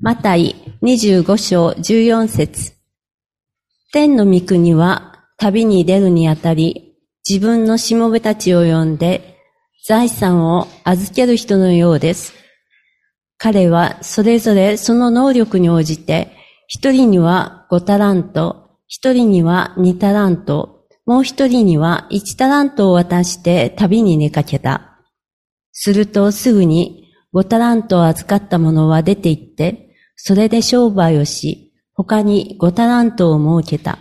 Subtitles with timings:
[0.00, 2.74] マタイ25章14節
[3.92, 6.94] 天の御国は旅に出るにあたり、
[7.28, 9.38] 自分のしもべたちを呼んで、
[9.86, 12.34] 財産を預ける人のようです。
[13.38, 16.36] 彼はそれぞれその能力に応じて、
[16.66, 25.00] 一人には五タラント、一人には二タラント、もう一人には一タラントを渡して旅に出かけた。
[25.72, 33.98] するとすぐに五タラントを預かった者は出て行って、それで商売をし、他に五タラントを設けた。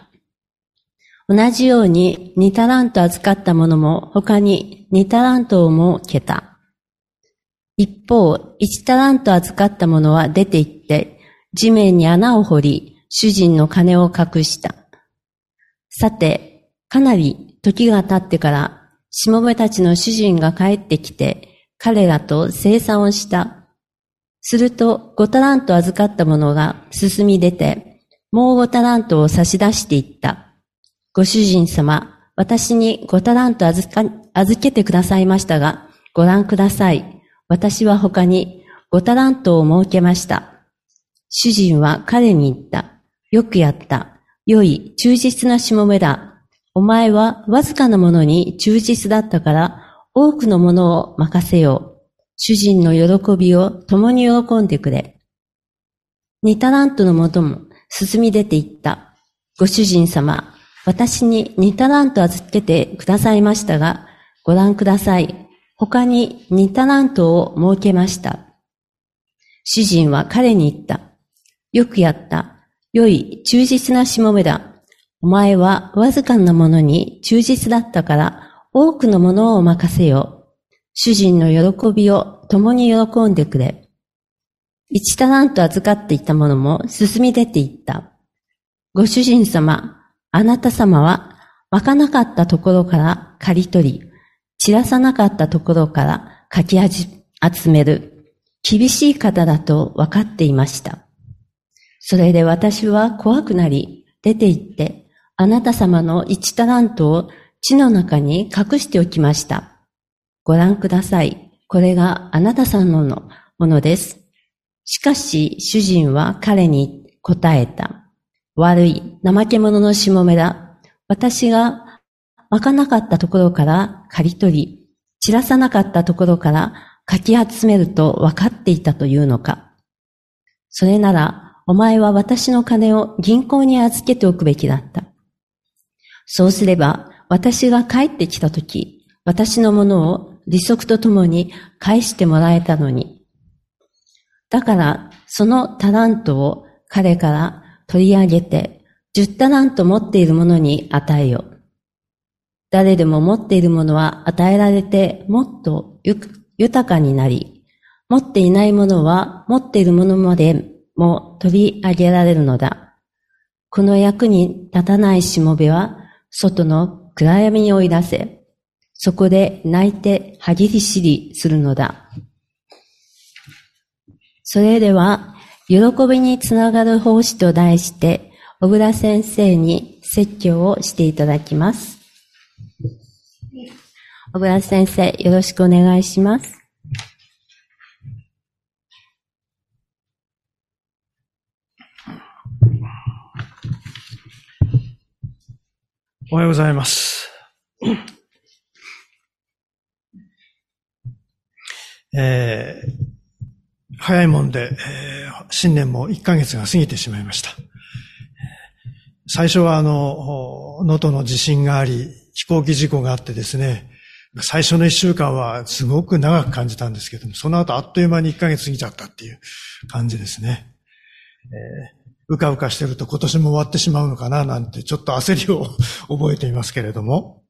[1.27, 6.57] 同じように二タラント預かった者も他に二タラントを設けた。
[7.75, 11.19] 一方、一タラント預かった者は出て行って、
[11.53, 14.75] 地面に穴を掘り、主人の金を隠した。
[15.89, 23.67] さて、かなり時が経ってから、しもべたちの主人が帰ってきて、彼らと生産をした。
[24.41, 30.53] すると、五タラント預かった者が進み出て、もう五タラントを差し出していった。
[31.13, 37.21] ご主人様、私に五タラント預か預けてくださいましたが、ご覧ください。
[37.47, 40.53] 私は他に五タラントを設けました。
[41.29, 43.01] 主人は彼に言った。
[43.31, 44.19] よくやった。
[44.45, 46.43] 良い、忠実なしもべだ。
[46.73, 49.86] お前はわずかなものに忠実だったから、
[50.19, 52.01] 多くのものを任せよう。
[52.37, 55.19] 主人の喜びを共に喜んでくれ。
[56.41, 59.13] ニタラントのもとも進み出ていった。
[59.59, 60.55] ご主人様、
[60.87, 64.07] 私にニタラント預けてくださいましたが、
[64.43, 65.47] ご覧ください。
[65.75, 68.39] 他にニタラントを設けました。
[69.65, 70.99] 主人は彼に言った。
[71.73, 72.65] よくやった。
[72.91, 74.81] 良い、忠実なしもべだ。
[75.21, 78.46] お前はわずかなものに忠実だったから、
[78.79, 80.53] 多くのものをお任せよ。
[80.93, 83.89] 主人の喜びを共に喜んでくれ。
[84.89, 88.13] 一タラント預かっていたものも進み出ていった。
[88.93, 89.97] ご主人様、
[90.31, 91.39] あなた様は
[91.71, 94.11] 湧かなかったところから刈り取り、
[94.59, 100.99] 散らさなかったところからかき集める厳しい方だと分かっていました。
[101.99, 107.29] それで私は怖くなり出て行って、あなた様の一タラントを
[107.61, 109.77] 地の中に隠しておきました。
[110.43, 111.51] ご覧ください。
[111.67, 114.19] これがあなたさんのものです。
[114.85, 118.05] しかし、主人は彼に答えた。
[118.55, 120.79] 悪い、怠け者のしもめだ。
[121.07, 122.01] 私が
[122.49, 124.87] 湧かなかったところから刈り取り、
[125.19, 126.73] 散らさなかったところから
[127.05, 129.73] かき集めると分かっていたというのか。
[130.69, 135.03] それなら、お前は私の金を銀行に預けておくべきだった。
[136.25, 143.25] そうすれば、私が帰ってきたとき、私のものを利息とともに返してもらえたのに。
[144.49, 151.43] だから、そのタラントを彼から取り上げて、十タラント持っている者に与えよ。
[152.69, 155.99] 誰でも持っているものは与えられてもっと
[156.57, 157.63] 豊かになり、
[158.09, 162.95] 持っていないものは持っているものまでも取り上げられるのだ。
[163.69, 165.97] この役に立たないしもべは、
[166.29, 168.43] 外の暗闇に追い出せ、
[168.93, 172.11] そこで泣いて歯ぎりしりするのだ。
[174.43, 175.35] それでは、
[175.67, 181.97] 喜びにつながる奉仕と題して、小倉先生に説教をしていただきます。
[184.31, 186.56] 小倉先生、よろしくお願いします。
[196.29, 197.29] おはようございます。
[202.13, 207.51] えー、早いもんで、えー、新年も1ヶ月が過ぎてしまいました。
[209.29, 213.89] 最初はあの、能登の地震があり、飛行機事故があってですね、
[214.41, 219.39] 最初の1週間はすごく長く感じたんですけども、その後あっという間に1ヶ月過ぎちゃったっていう
[219.87, 220.75] 感じですね。
[221.45, 221.96] えー、
[222.29, 225.65] うかうかしてると今年も終わってしまうのかななんてちょっと焦りを
[226.09, 227.43] 覚えていますけれども、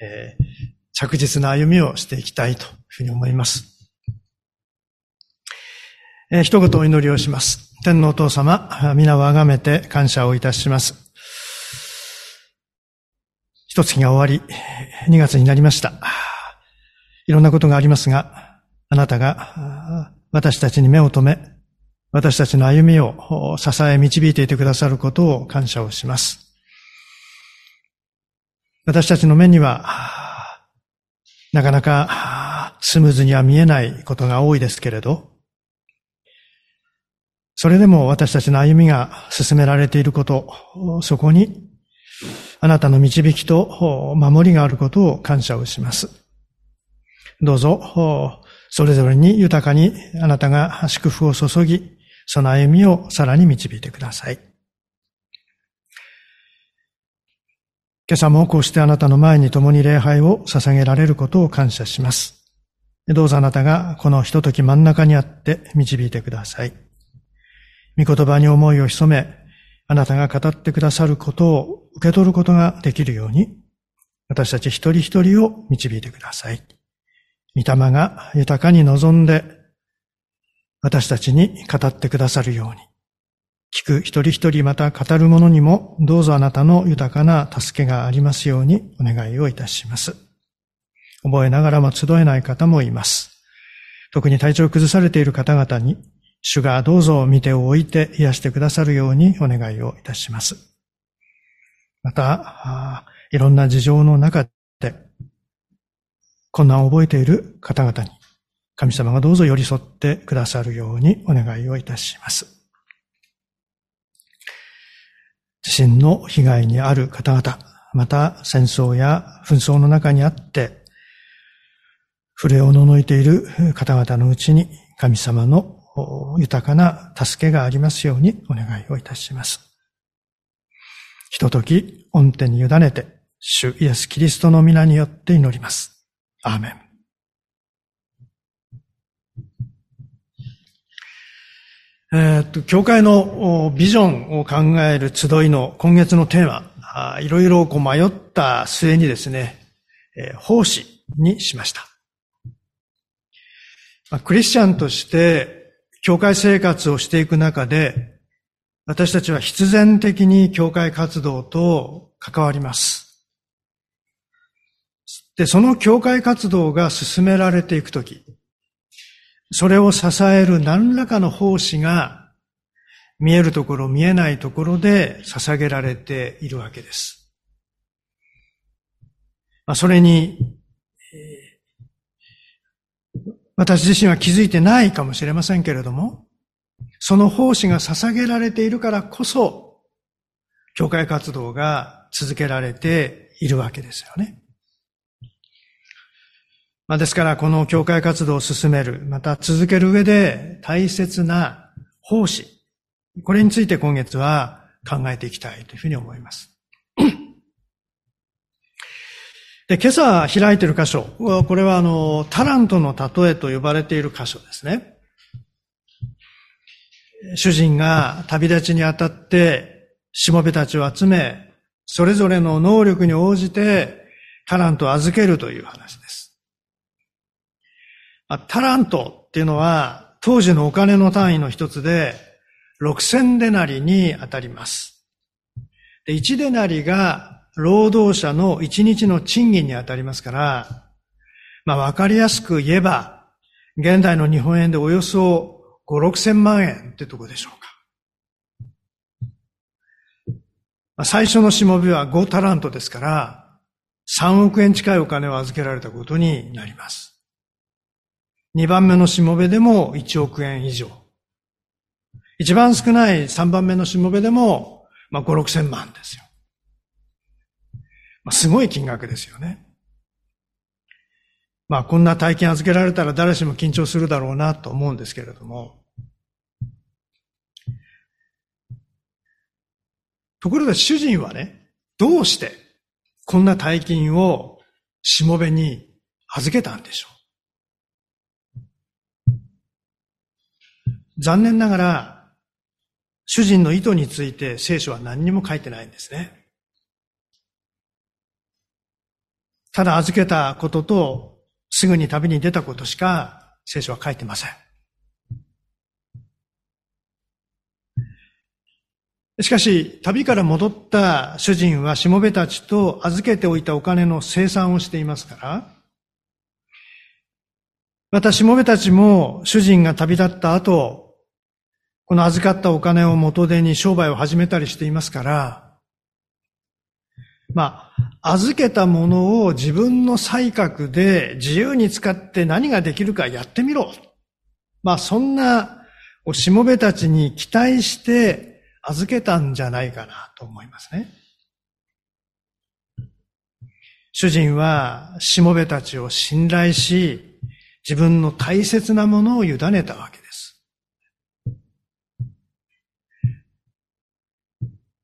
[0.00, 0.44] えー、
[0.92, 3.64] 着実な歩みをしていきたいというふうに思います。
[6.30, 7.74] えー、一言お祈りをします。
[7.82, 11.12] 天皇お父様、皆をあがめて感謝をいたします。
[13.66, 14.54] 一月が終わり、
[15.08, 15.94] 二月になりました。
[17.26, 18.60] いろんなことがありますが、
[18.90, 21.59] あなたが私たちに目を留め、
[22.12, 26.56] 私たちの歩みを支え導いていてくださることを感謝をします。
[28.84, 29.84] 私たちの目には、
[31.52, 35.30] なかなかスムーズには見えないことが多いですけれど、
[37.54, 40.52] それでも私たちの歩みが進められていること、
[41.02, 41.68] そこに
[42.58, 46.08] あなたの導きと守りがあることを感謝をします。
[47.40, 51.99] どうぞ、それぞれに豊かにあなたが祝福を注ぎ、
[52.32, 54.36] その歩みをさらに導いてください。
[54.36, 54.44] 今
[58.12, 62.44] 朝もこうしてあなたの前に共に礼拝を捧げられることを感謝します。
[63.08, 66.72] どうぞあなたがこのひととき真ん中にあって導いてください。
[67.98, 69.26] 御言葉に思いを潜め、
[69.88, 73.56] あなたが語ってくださることを受け取ることができるように、
[74.28, 76.62] 私たち一人一人を導いてください。
[77.56, 79.58] 御霊が豊かに望んで、
[80.82, 82.80] 私たちに語ってくださるように、
[83.72, 90.16] 聞く一人一人また語る者にもどうぞあなたの豊かな助けがありますようにお願いをいたします。
[91.22, 93.30] 覚えながらも集えない方もいます。
[94.12, 95.98] 特に体調を崩されている方々に
[96.42, 100.56] 主がどうぞ見てを置いて癒してくださるようにお願いをいたします。
[102.02, 104.48] また、いろんな事情の中
[104.80, 104.94] で
[106.50, 108.10] 困難を覚えている方々に
[108.80, 112.46] 神様がどうぞ寄り添ってくださるようにお願いをいたします。
[115.60, 117.58] 地震の被害にある方々、
[117.92, 120.82] また戦争や紛争の中にあって、
[122.34, 125.76] 触れをののいている方々のうちに神様の
[126.38, 129.60] 豊かな助けがありますようにお願いをいたします。
[131.28, 136.02] ひととき、恩手に委ねて、主イエス・キリストの皆によって祈ります。
[136.42, 136.89] アーメン。
[142.12, 149.56] えっと、教会のビジョンを考える集いの今月のテーマ、いろいろこう迷った末にですね、
[150.16, 151.86] えー、奉仕にしました。
[154.10, 155.72] まあ、クリスチャンとして
[156.02, 158.18] 教会生活をしていく中で、
[158.86, 163.24] 私たちは必然的に教会活動と関わります。
[165.36, 168.24] で、その教会活動が進められていくとき、
[169.52, 172.32] それを支える何らかの奉仕が
[173.18, 177.32] 見えるところ、見えないところで捧げられているわけです。
[179.66, 180.56] まあ、それに、
[183.56, 186.26] 私自身は気づいてないかもしれませんけれども、
[186.98, 189.82] その奉仕が捧げられているからこそ、
[190.74, 194.39] 教会活動が続けられているわけですよね。
[196.90, 201.70] まあ、ですから、この教会活動を進める、また続ける上で大切な
[202.00, 202.48] 奉仕、
[203.22, 206.50] これについて今月は考えていきたいというふうに思います。
[209.68, 211.04] で、今朝開いている箇所、
[211.46, 214.96] これはあの、タラントの例えと呼ばれている箇所ですね。
[217.36, 221.54] 主人が旅立ちにあたって、しもべたちを集め、
[221.86, 224.08] それぞれの能力に応じて
[224.48, 225.99] タラントを預けるという話。
[228.38, 232.14] タラントっていうのは、当時のお金の単位の一つで、
[232.82, 235.06] 6000デナリに当たります。
[236.06, 240.86] で、1デナリが労働者の一日の賃金に当たりますから、
[241.64, 243.26] まあわかりやすく言えば、
[243.76, 247.60] 現代の日本円でおよそ5、6千万円ってとこでしょう
[250.96, 251.04] か。
[251.04, 253.58] 最初のしもべは5タラントですから、
[254.20, 257.09] 3億円近いお金を預けられたことになります。
[258.56, 260.90] 2番目のしもべでも1億円以上。
[262.38, 266.22] 一番少ない3番目のしもべでも、まあ5、6千万ですよ。
[268.24, 269.66] まあ、すごい金額ですよね。
[271.68, 275.84] まあ、こんな体験預けられたら誰しも緊張するだろうなと思うんですけれども。
[280.40, 282.52] ところで主人はね、どうして
[283.26, 284.58] こんな大金を
[285.02, 285.86] しもべに
[286.34, 287.19] 預けたんでしょう？
[291.20, 292.32] 残念ながら、
[293.26, 296.48] 主人の意図について聖書は何にも書いてないんですね。
[299.72, 304.50] ただ預けたことと、すぐに旅に出たことしか聖書は書いてません。
[309.42, 315.76] しかし、旅から戻った主人はしもべたちと預けておいたお金の生産をしていますから、
[318.10, 321.09] またしもべたちも主人が旅立った後、
[322.10, 325.78] この預かったお金を元手に商売を始めたりしていますから、
[327.54, 333.92] まあ、預けたものを自分の才覚で自由に使って何ができるかやってみろ。
[334.82, 335.86] まあ、そんな
[336.24, 341.12] をしもべたちに期待して預けたんじゃないかなと思いますね。
[344.10, 347.38] 主人はしもべたちを信頼し、
[347.88, 350.30] 自分の大切なものを委ねたわけです。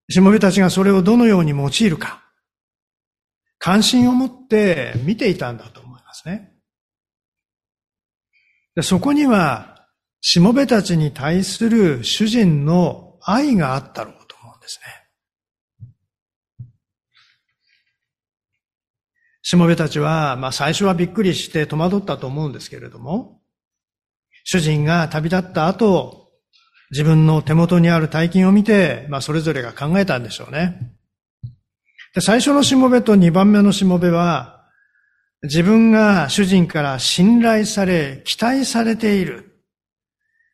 [0.08, 2.22] しもべたちがそれをどのように用いるか、
[3.58, 6.52] 関心を持って見ていたんだと思いますね。
[8.74, 9.88] でそこには、
[10.20, 14.80] しもべたちに対する主人の愛があったろうと思うんです
[16.60, 16.68] ね。
[19.42, 23.40] しもべたちは、まあ最初はびっくりして戸惑ったと思うんですけれども、
[24.44, 26.25] 主人が旅立った後、
[26.90, 30.92] 自分の手元にある大金を見て、まあそれぞれが考えたんでしょうね。
[32.14, 34.56] で最初のしもべと二番目のしもべは、
[35.42, 39.62] 自分が主人から信頼され、期待されている。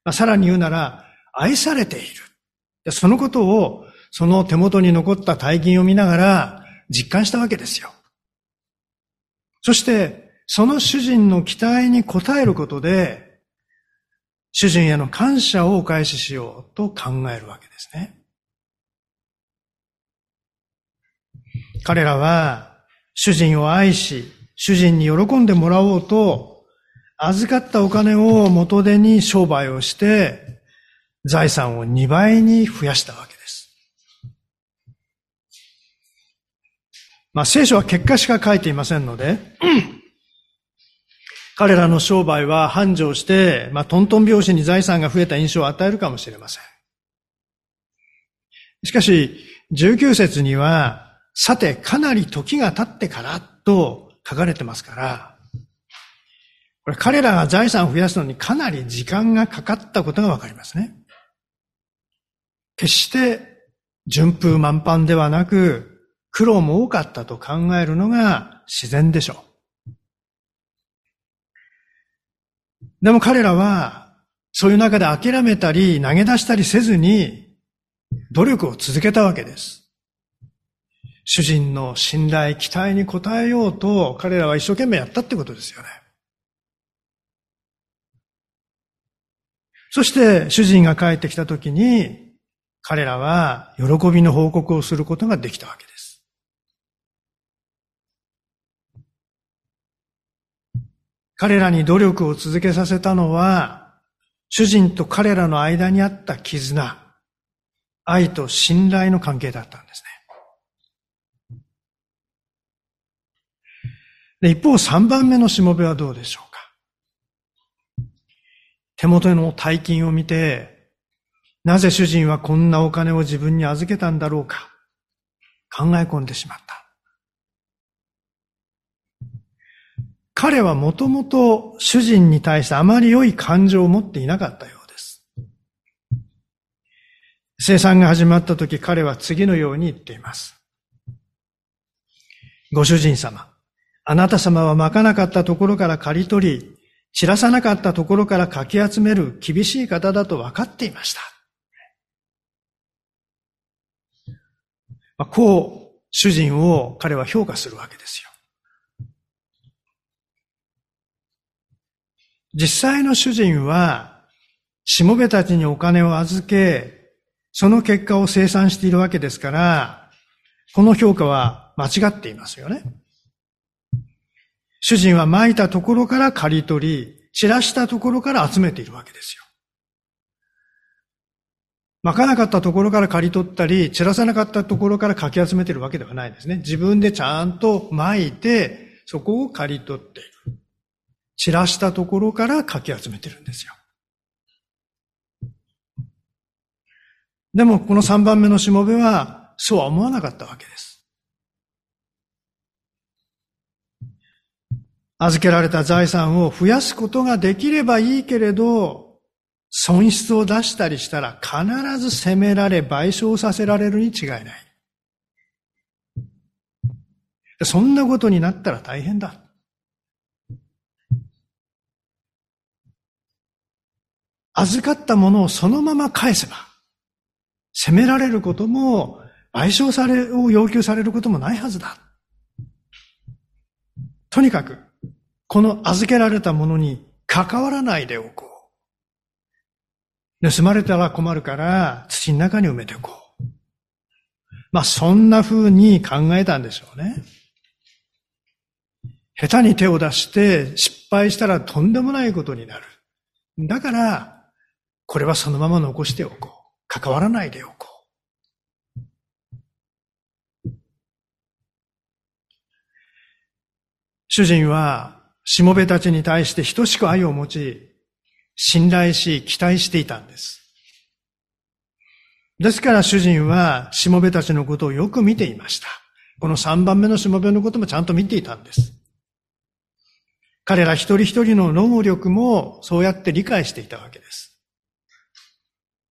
[0.05, 2.07] まあ、さらに言うなら、愛されている。
[2.85, 7.93] でそのことを、その手元に残った大金を見ながら実感したわけですよ。
[9.62, 13.32] そして、その主人の期待に応えることで、
[14.53, 18.19] 主人への感謝をお返ししようと考えるわけですね。
[21.85, 22.77] 彼らは
[23.15, 26.65] 主人を愛し、主人に喜んでもらおうと、
[27.17, 30.61] 預かったお金を元手に商売をして、
[31.25, 33.75] 財産を2倍に増やしたわけです。
[37.33, 39.39] まあ聖書は結果しか書いていませんので、
[41.57, 46.63] 彼らの商売は繁盛して、まあトントン拍子に財産が増えた印象を与えるかもしれません。
[48.85, 49.39] しかし、
[49.73, 55.39] 19節には、さてかなり時が経ってからと書かれてますから、
[56.85, 60.95] これ彼らが財産を増やすのにかなり時間がかかったことがわかりますね。
[62.77, 63.41] 決して
[64.09, 66.01] 順風満帆ではなく、
[66.33, 69.52] 苦労も多かったと考えるのが自然でしょう。
[73.03, 74.15] でも彼らは、
[74.53, 77.59] そういう中で諦めたり投げ出したりせずに、
[78.31, 79.83] 努力を続けたわけです。
[81.25, 85.89] 主人の信頼、期待に応えようと彼らは一生懸命やったってことですよね。
[89.91, 92.33] そして主人が帰ってきた時に
[92.81, 95.92] 彼らは喜びの報告をすることができたわけです。
[101.43, 103.95] 彼らに努力を続けさせたのは
[104.49, 106.97] 主人と彼らの間にあった絆、
[108.05, 110.05] 愛と信頼の関係だったんです
[111.51, 111.61] ね。
[114.41, 118.07] で一方、三番目のしもべはどうでしょうか？
[118.95, 120.93] 手元の大金を見て、
[121.65, 124.69] なぜ主人はこんなお金を自分に預けたんだろうか
[125.77, 126.82] 考え込んでしまった。
[130.43, 135.25] 彼はもともと主人に対してあまり良い感情を持っていなかったようです。
[137.61, 140.61] 生産が始まった時彼は次のように言っています。
[142.73, 143.51] ご主人様、
[144.05, 146.77] あなた様はまかなかったところから刈り取り、
[147.13, 151.15] 散らさなかったところからかき集める厳しい方だと分かっていまし
[155.17, 155.25] た。
[155.25, 158.32] こう、主人を彼は評価するわけですよ。
[162.55, 164.21] 実際の主人は、
[164.85, 167.13] しもべたちにお金を預け、
[167.53, 170.11] その結果を生産しているわけですから、
[170.75, 172.83] この評価は間違っていますよね。
[174.81, 179.43] 主人は撒いたところから刈り取り、散らしたところから集めているわけですよ。
[182.05, 186.57] 撒かなかったところから刈り取ったり、散らさなかったところからかき集めているわけではないですね。
[186.57, 190.32] 自分でちゃんと撒いて、そこを刈り取って。
[191.45, 193.73] 散らしたところからかき集めてるんですよ。
[197.53, 201.05] でも、この三番目のしもべは、そうは思わなかったわけです。
[205.19, 209.19] 預けられた財産を増やすことができればいいけれど、
[209.69, 214.45] 損失を出したりしたら必ず責められ賠償させられるに違いない。
[217.65, 219.42] そんなことになったら大変だ。
[224.55, 226.57] 預かったものをそのまま返せば、
[227.73, 229.21] 責められることも、
[229.55, 231.99] 賠償され、を要求されることもないはずだ。
[234.31, 234.79] とにかく、
[235.47, 238.47] この預けられたものに関わらないでおこ
[240.41, 240.51] う。
[240.51, 243.45] 盗まれたら困るから土の中に埋めておこう。
[244.73, 247.23] まあそんな風に考えたんでしょうね。
[249.35, 252.85] 下手に手を出して失敗したらとんでもないことになる。
[253.59, 254.42] だから、
[255.12, 256.52] これはそのまま残しておこう。
[256.88, 257.87] 関わらないでおこ
[260.64, 260.71] う。
[264.28, 267.90] 主人は、しもべたちに対して等しく愛を持ち、
[268.57, 270.62] 信頼し、期待していたんです。
[272.59, 275.88] ですから主人は、しもべたちのことをよく見ていました。
[276.40, 278.95] この三番目のしもべのこともちゃんと見ていたんです。
[280.64, 284.52] 彼ら一人一人の能力もそうやって理解していたわけです。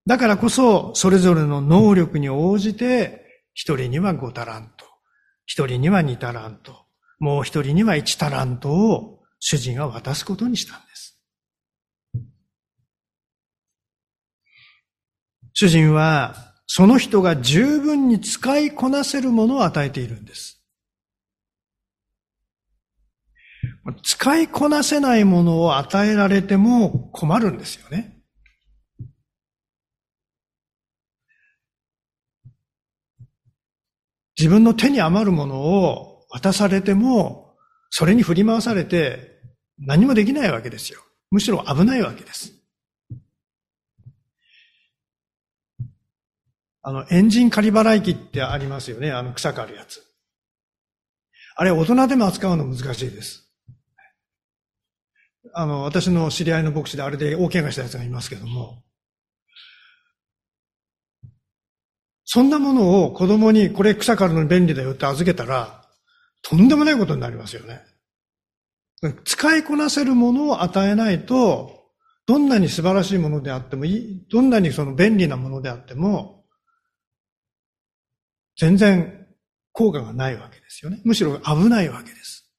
[0.05, 4.86] だからこそ、それぞれの能力に応じて、一人には五タラント、
[5.46, 6.86] 一人には二タラント、
[7.20, 11.22] もう一人には一タラントを主人が渡すことにしたんです。
[15.53, 20.63] 主人は、その人が十分に使いこなせるものを与えているんです。
[24.03, 28.21] 使いこなせないものを与えられても困るんですよね。
[34.38, 37.56] 自分の手に余るものを渡されても、
[37.90, 39.42] それに振り回されて
[39.78, 41.02] 何もできないわけですよ。
[41.30, 42.54] むしろ危ないわけです。
[46.84, 49.12] あの、エンジン仮払い機ってありますよね。
[49.12, 50.02] あの、草刈るやつ。
[51.56, 53.52] あれ、大人でも扱うの難しいです。
[55.54, 58.84] あの、私の知り合いの牧師であれで大怪我したやつがいますけども、
[62.34, 65.84] そんなものを子供にこれ草刈るのに便利だよって預けたら、
[66.42, 67.82] とんでもないことになりますよね。
[69.26, 71.90] 使いこなせるものを与えないと、
[72.26, 76.46] どんなに素晴らしいものであってもいい、どんなにその便利なものであっても、
[78.58, 79.27] 全然
[79.74, 81.01] 効果がないわけですよね。
[81.03, 82.50] むしろ危ないわけです。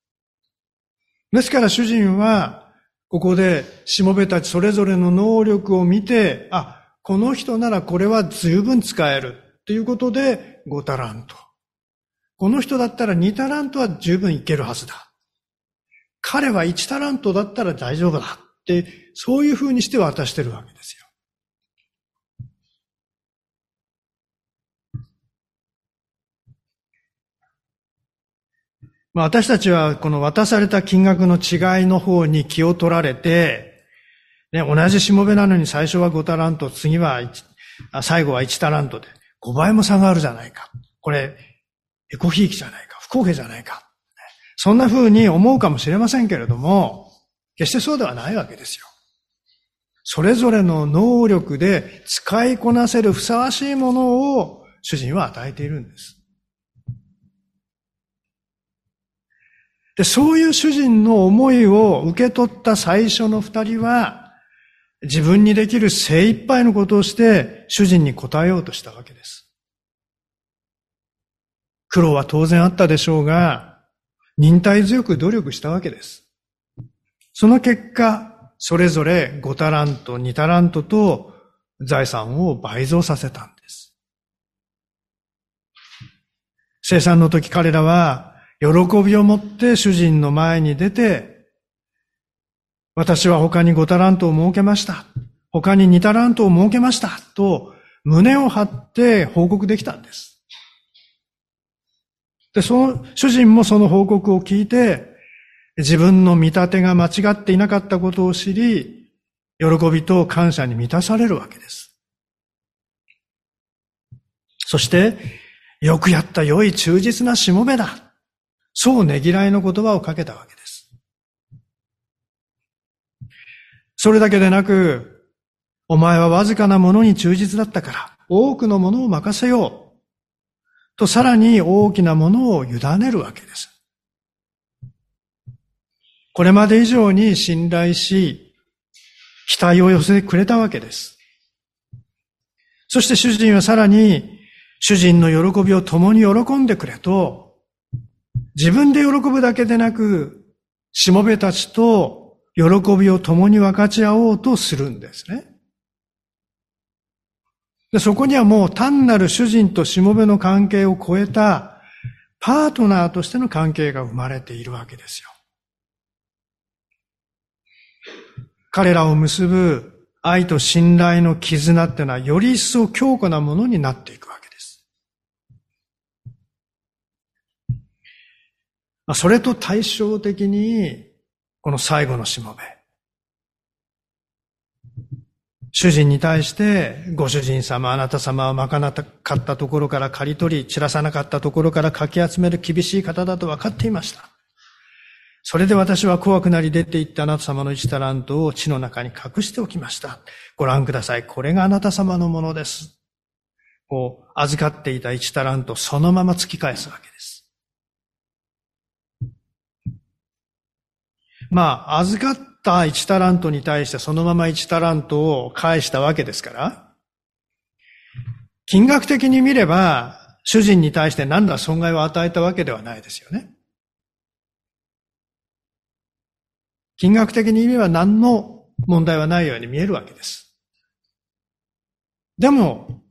[1.33, 2.71] ですから主人は、
[3.09, 11.37] ここで、しもべたちそれぞれの能力を見て、あ、この人ならこれは十分使えるっていうことで5タラント。
[12.37, 15.13] この人だったら2タラントは十分いけるはずだ。
[16.21, 21.07] 彼は1タラントだったら大丈夫だって、そういうふうにして渡してるわけですよ。
[29.15, 33.85] まあ、私たちはこの渡された金額の違いの方に気を取られて、
[34.53, 39.07] ね、同じしもべなのに最初は5タラント、次は1、最後は1タラントで
[39.43, 40.71] 5倍も差があるじゃないか。
[41.01, 41.37] これ、
[42.13, 42.99] エコひいきじゃないか。
[43.01, 43.89] 不公平じゃないか。
[44.57, 47.11] そんな風に思うかもしれませんけれども、
[47.57, 48.87] 決してそうではないわけですよ。
[50.05, 56.19] それぞれの能力で使いこなせるふさわしいものを主人は与えているんです。
[59.97, 64.22] で、そういう主人の思いを受け取った最初の二人は、
[65.03, 69.51] 自分にできる精一杯のことをして主人に答えようとしたわけです。
[71.89, 73.81] 苦労は当然あったでしょうが、
[74.39, 76.25] 忍耐強く努力したわけです。
[77.35, 81.35] その結果、それぞれ5タラント、2タラントと
[81.81, 83.97] 財産を倍増させたんです。
[86.81, 88.69] 生産の時彼らは喜
[89.03, 91.32] びを持って主人の前に出て、
[92.95, 95.07] 私は他に5タラントを設けました。
[95.51, 97.11] 他に2タラントを設けました。
[97.35, 97.75] と
[98.05, 100.43] 胸を張って報告できたんです。
[102.55, 105.11] で、その、主人もその報告を聞いて、
[105.79, 109.11] 自分の見立てが間違っていなかったことを知り、
[109.59, 111.97] 喜びと感謝に満たされるわけです。
[114.59, 115.17] そして、
[115.81, 118.13] よくやった良い忠実なしもべだ。
[118.75, 120.62] そうねぎらいの言葉をかけたわけです。
[124.05, 125.29] それだけでなく、
[125.87, 130.97] お前はわずかなものに忠実だったから、多くのものを任せよう。
[130.97, 133.71] とさらに大きなものを委ねるわけです。
[136.33, 138.53] これまで以上に信頼し、
[139.47, 141.17] 期待を寄せてくれたわけです。
[142.89, 144.41] そして主人はさらに、
[144.81, 147.55] 主人の喜びを共に喜んでくれと
[148.57, 150.45] 自分で喜ぶだけでなく、
[150.91, 152.22] しもべたちと
[152.55, 152.63] 喜
[152.99, 155.53] びを共に分かち合おうとするんですね。
[157.93, 161.83] でそこにはもう単なる主人としもべの関係を超えた
[162.41, 165.29] パートナーとしての関係が生まれているわけですよ。
[168.71, 174.87] 彼らを結ぶ愛と信頼の絆っていうのはより一層強固なものになっていくわけです。
[179.15, 181.12] それと対照的に、
[181.63, 182.63] この最後のしもべ。
[185.71, 194.29] 主人に対して、ご主人様、あなた様はまかなかったところから刈り取り、散らさなかったところからかき集める厳しい方だと分かっていました。
[195.45, 200.19] それで私は怖くなり出て行ってあなた様の一タラントを地の中に隠しておきました。
[200.57, 201.25] ご覧ください。
[201.25, 203.01] これがあなた様のものです。
[203.87, 207.42] こう、預かっていた一タラントそのまま突き返すわけです。
[211.53, 216.95] まあ、預かった1タラントに対してそのまま1タラントを返したわけですから、
[218.65, 223.53] 金額的に見れば、主人に対して何ら損害を与えたわけではないですよね。
[226.97, 230.57] 金額的に言えば何の問題はないように見えるわけです。
[232.39, 233.03] でも、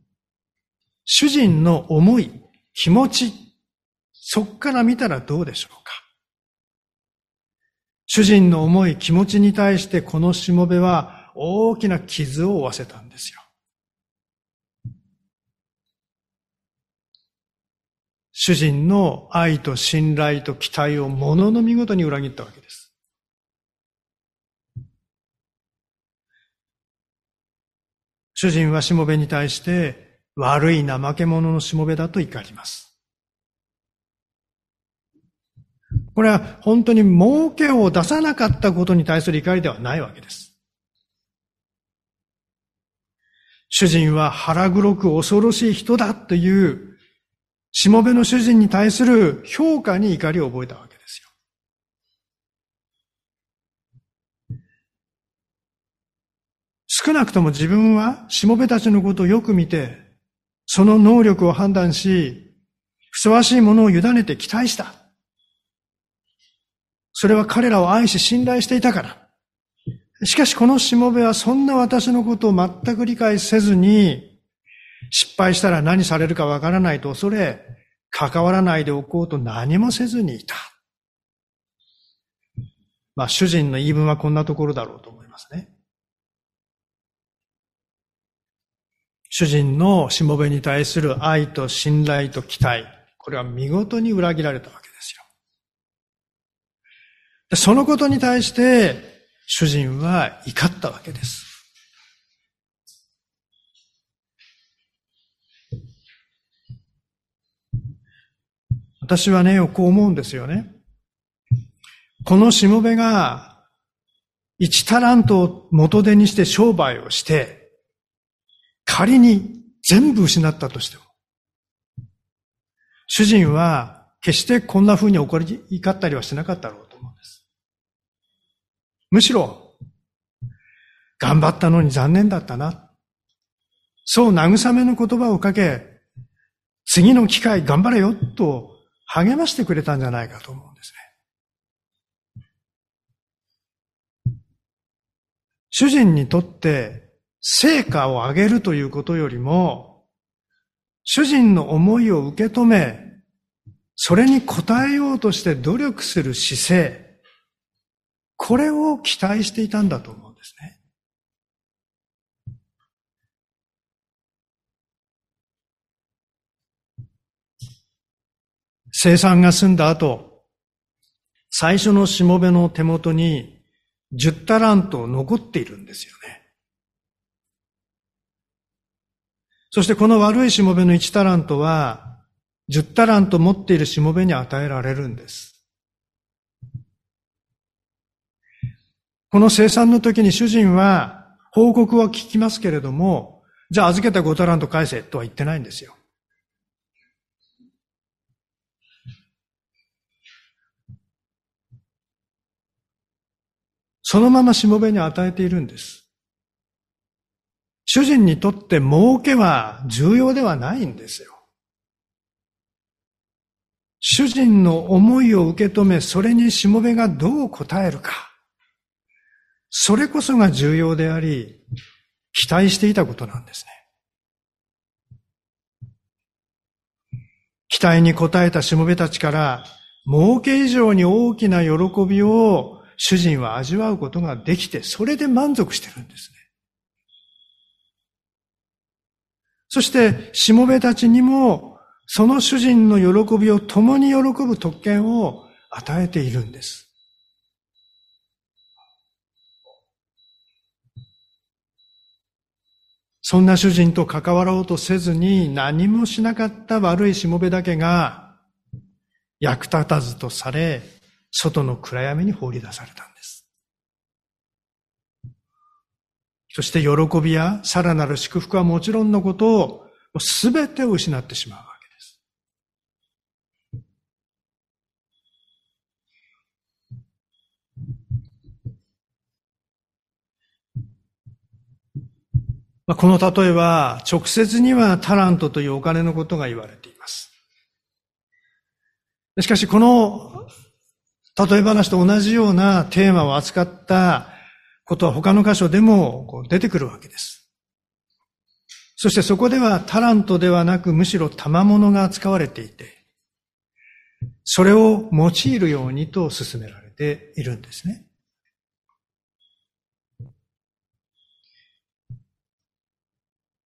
[1.05, 2.41] 主人の思い、
[2.73, 3.33] 気持ち、
[4.13, 6.00] そっから見たらどうでしょうか
[8.13, 13.39] 主人の思い、気持ちに対してこのしもべは大きな傷を負わせたんですよ。
[18.33, 22.93] 主人の愛と信頼と期待をものの見事に裏切ったわけです。
[28.33, 32.90] 主人はしもべに対して悪い怠け者のしもべだと怒ります。
[36.21, 40.55] これは本当に儲けを出さなかったことに対する怒りではないわけです。
[43.69, 46.95] 主人は腹黒く恐ろしい人だという、
[47.71, 51.29] しもべの主人に対する評価に怒りを覚えたわけですよ。
[56.85, 59.97] 少なくとも自分はしもべたちのことをよく見て、
[60.67, 62.53] その能力を判断し、
[63.09, 65.00] ふさわしいものを委ねて期待した。
[67.13, 69.17] それは彼らを愛し信頼していたから。
[70.23, 74.39] しかしこのしもべはそんな私のことを全く理解せずに、
[75.09, 77.59] 失敗したら何されるかわからないと恐れ、
[78.11, 80.55] 関わらないでおこうと何もせずにいた。
[83.15, 85.69] まあ主人の言い分はこんなところだろうと思いますね。
[89.29, 92.85] 主人のしもべに対する愛と信頼と期待、
[93.17, 94.90] これは見事に裏切られたわけです。
[97.53, 98.95] そのことに対して
[99.45, 101.45] 主人は怒ったわけです。
[109.01, 110.73] 私はね、こう思うんですよね。
[112.23, 113.65] このしもべが
[114.57, 117.71] 一タラントを元手にして商売をして、
[118.85, 121.03] 仮に全部失ったとしても、
[123.07, 126.80] 主人は決してこんな風に怒り怒ったりはしなかったろう。
[129.11, 129.75] むしろ、
[131.19, 132.89] 頑張ったのに残念だったな。
[134.05, 135.85] そう慰めの言葉をかけ、
[136.85, 138.71] 次の機会頑張れよと
[139.05, 142.43] 励ましてくれたんじゃないかと思うんですね。
[145.69, 150.05] 主人にとって成果を上げるということよりも、
[151.03, 153.11] 主人の思いを受け止め、
[153.95, 154.41] それに応
[154.89, 157.00] えようとして努力する姿勢、
[158.43, 160.79] これを期待していたんだと思うんですね。
[168.91, 170.43] 生産が済んだ後、
[171.51, 173.63] 最初のしもべの手元に
[174.19, 176.41] 10タラント残っているんですよね。
[179.69, 182.17] そしてこの悪いしもべの1タラントは、
[182.71, 185.50] 10タラント持っているしもべに与えられるんです。
[189.31, 195.95] この生産の時に主人は報告は聞きますけれども、じゃあ預けた5タラント返せとは言ってないんですよ。
[204.03, 206.09] そのまましもべに与えているんです。
[207.85, 211.31] 主人にとって儲けは重要ではないんですよ。
[214.01, 218.30] 主人の思いを受け止め、それにしもべがどう答えるか。
[219.71, 221.63] それこそが重要であり、
[222.33, 223.71] 期待していたことなんですね。
[227.69, 229.63] 期待に応えたしもべたちから、
[230.05, 231.69] 儲け以上に大きな喜
[232.05, 236.37] びを主人は味わうことができて、それで満足してるんですね。
[239.69, 246.90] そして、しもべたちにも、その主人の喜びを共に喜ぶ特権を与えているんです。
[253.31, 258.35] そんな主人と関わろうとせずに何もしなかった悪いしもべだけが
[259.39, 260.81] 役立たずとされ、
[261.31, 263.47] 外の暗闇に放り出されたんです。
[266.49, 269.87] そして喜びやさらなる祝福はもちろんのことを
[270.43, 272.21] 全てを失ってしまうわけです。
[282.91, 287.31] まあ、この例えは直接にはタラントというお金のことが言われています。
[289.39, 290.45] しかしこの
[291.37, 294.27] 例え話と同じようなテーマを扱った
[294.83, 297.49] ことは他の箇所でも出てくるわけです。
[298.97, 303.05] そしてそこではタラントではなくむしろ賜物が扱われていて、
[304.43, 308.05] それを用いるようにと進められているんですね。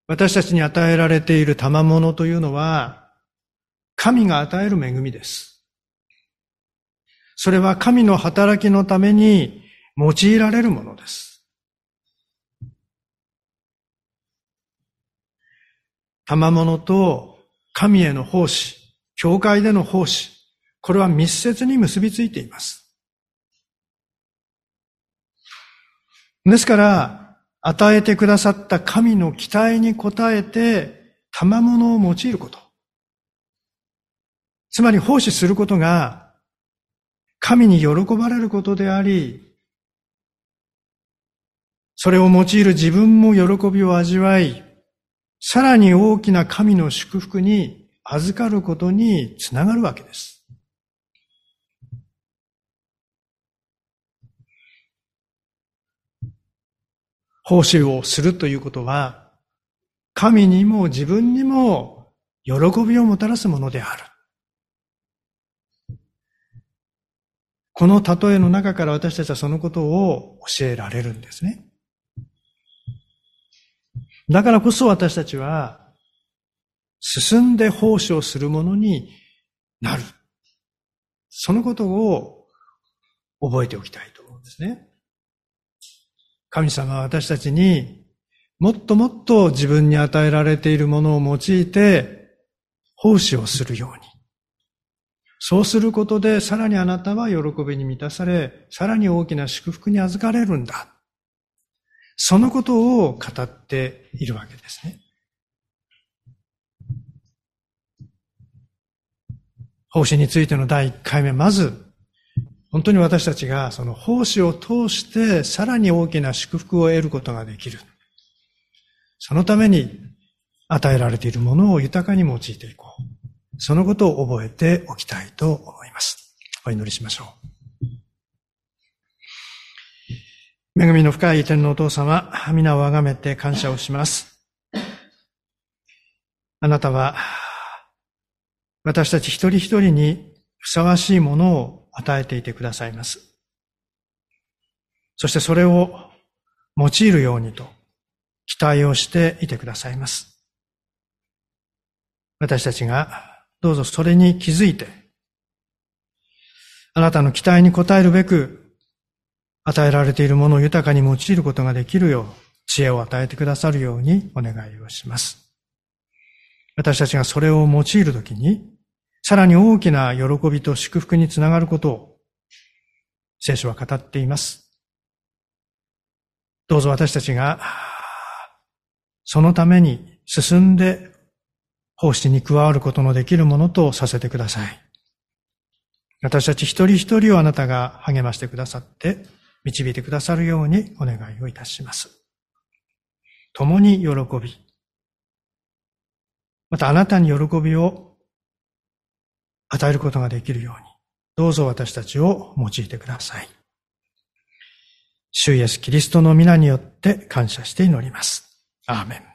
[0.07, 3.11] 私たちに与えられている賜物というのは、
[3.95, 5.63] 神が与える恵みです。
[7.35, 9.63] それは神の働きのために
[9.97, 11.45] 用いられるものです。
[16.25, 17.39] 賜物と
[17.73, 18.77] 神への奉仕、
[19.15, 20.31] 教会での奉仕、
[20.81, 22.95] これは密接に結びついています。
[26.45, 27.24] ですから、
[27.67, 32.59] 与えてくださった神の期待に応えて、賜物を用いること。
[34.69, 36.31] つまり奉仕することが
[37.39, 39.41] 神に喜ばれることであり、
[41.95, 44.63] それを用いる自分も喜びを味わい、
[45.39, 50.34] さらに大きな神の祝福に預かることにつながるわけです。
[57.47, 59.31] 奉仕をするということは、
[60.15, 62.11] 神にも自分にも
[62.43, 62.53] 喜
[62.87, 64.03] びをもたらすものである。
[67.71, 71.67] この例えの中から私たちはそのことを教えられるんですね。
[74.27, 75.81] だからこそ私たちは、
[76.99, 79.11] 進んで奉仕をするものに
[79.81, 80.01] なる。
[81.29, 82.47] そのことを
[83.39, 84.84] 覚えておきたいと思うんですね。
[86.55, 88.05] 神様は私たちに
[88.59, 92.29] もっともっと自分に与えられているものを用いて
[92.95, 94.05] 奉仕をするように。
[95.39, 100.87] そうすることで、さらにあなたは喜びに満たされ、さらに大きな祝福に預かれるんだ。
[102.15, 105.01] そのことを語っているわけですね。
[109.89, 111.84] 奉仕についての第一回目、まず、
[112.75, 117.79] 本当に私たちがその奉仕を通してさらに大きな祝福を得ることができる。
[119.17, 119.97] そのために
[120.67, 123.61] 与えられているものを豊かに用いていこう。
[123.61, 126.35] そのことを覚えておきたいと思います。
[126.65, 127.35] お祈りしましょ
[130.75, 130.83] う。
[130.83, 134.37] 恵みの深い天皇お父様、皆をあがめて感謝をします。
[136.59, 137.15] あなたは、
[138.83, 143.19] 私たち一人一人にふさわしいものを与えていてくださいます。
[145.17, 146.11] そしてそれを
[146.77, 147.67] 用いるようにと
[148.45, 150.37] 期待をしていてくださいます。
[152.39, 154.87] 私たちがどうぞそれに気づいて、
[156.93, 158.61] あなたの期待に応えるべく、
[159.63, 162.25] 与えられているものを豊かに用いることができるよう、
[162.67, 165.51] 知恵を与えてくださるようにお願いをします。
[166.75, 168.74] 私たちがそれを用いるときに、
[169.27, 172.17] さらに大きな喜びと祝福につながることを、
[173.39, 174.69] 聖書は語っています。
[176.67, 177.59] どうぞ私たちが、
[179.23, 181.09] そのために進んで
[181.95, 184.79] 奉仕に加わることのできるものとさせてください。
[186.21, 189.25] 私たち一人一人をあなたが励ましてくださって、
[189.63, 192.11] 導いてくださるようにお願いをいたします。
[193.53, 194.09] 共に喜
[194.39, 194.55] び、
[196.69, 198.14] またあなたに喜びを
[199.69, 200.87] 与えることができるように、
[201.35, 203.47] どうぞ私たちを用いてください。
[205.31, 208.63] 主イエスキリストの皆によって感謝して祈ります。
[208.87, 209.34] アーメン。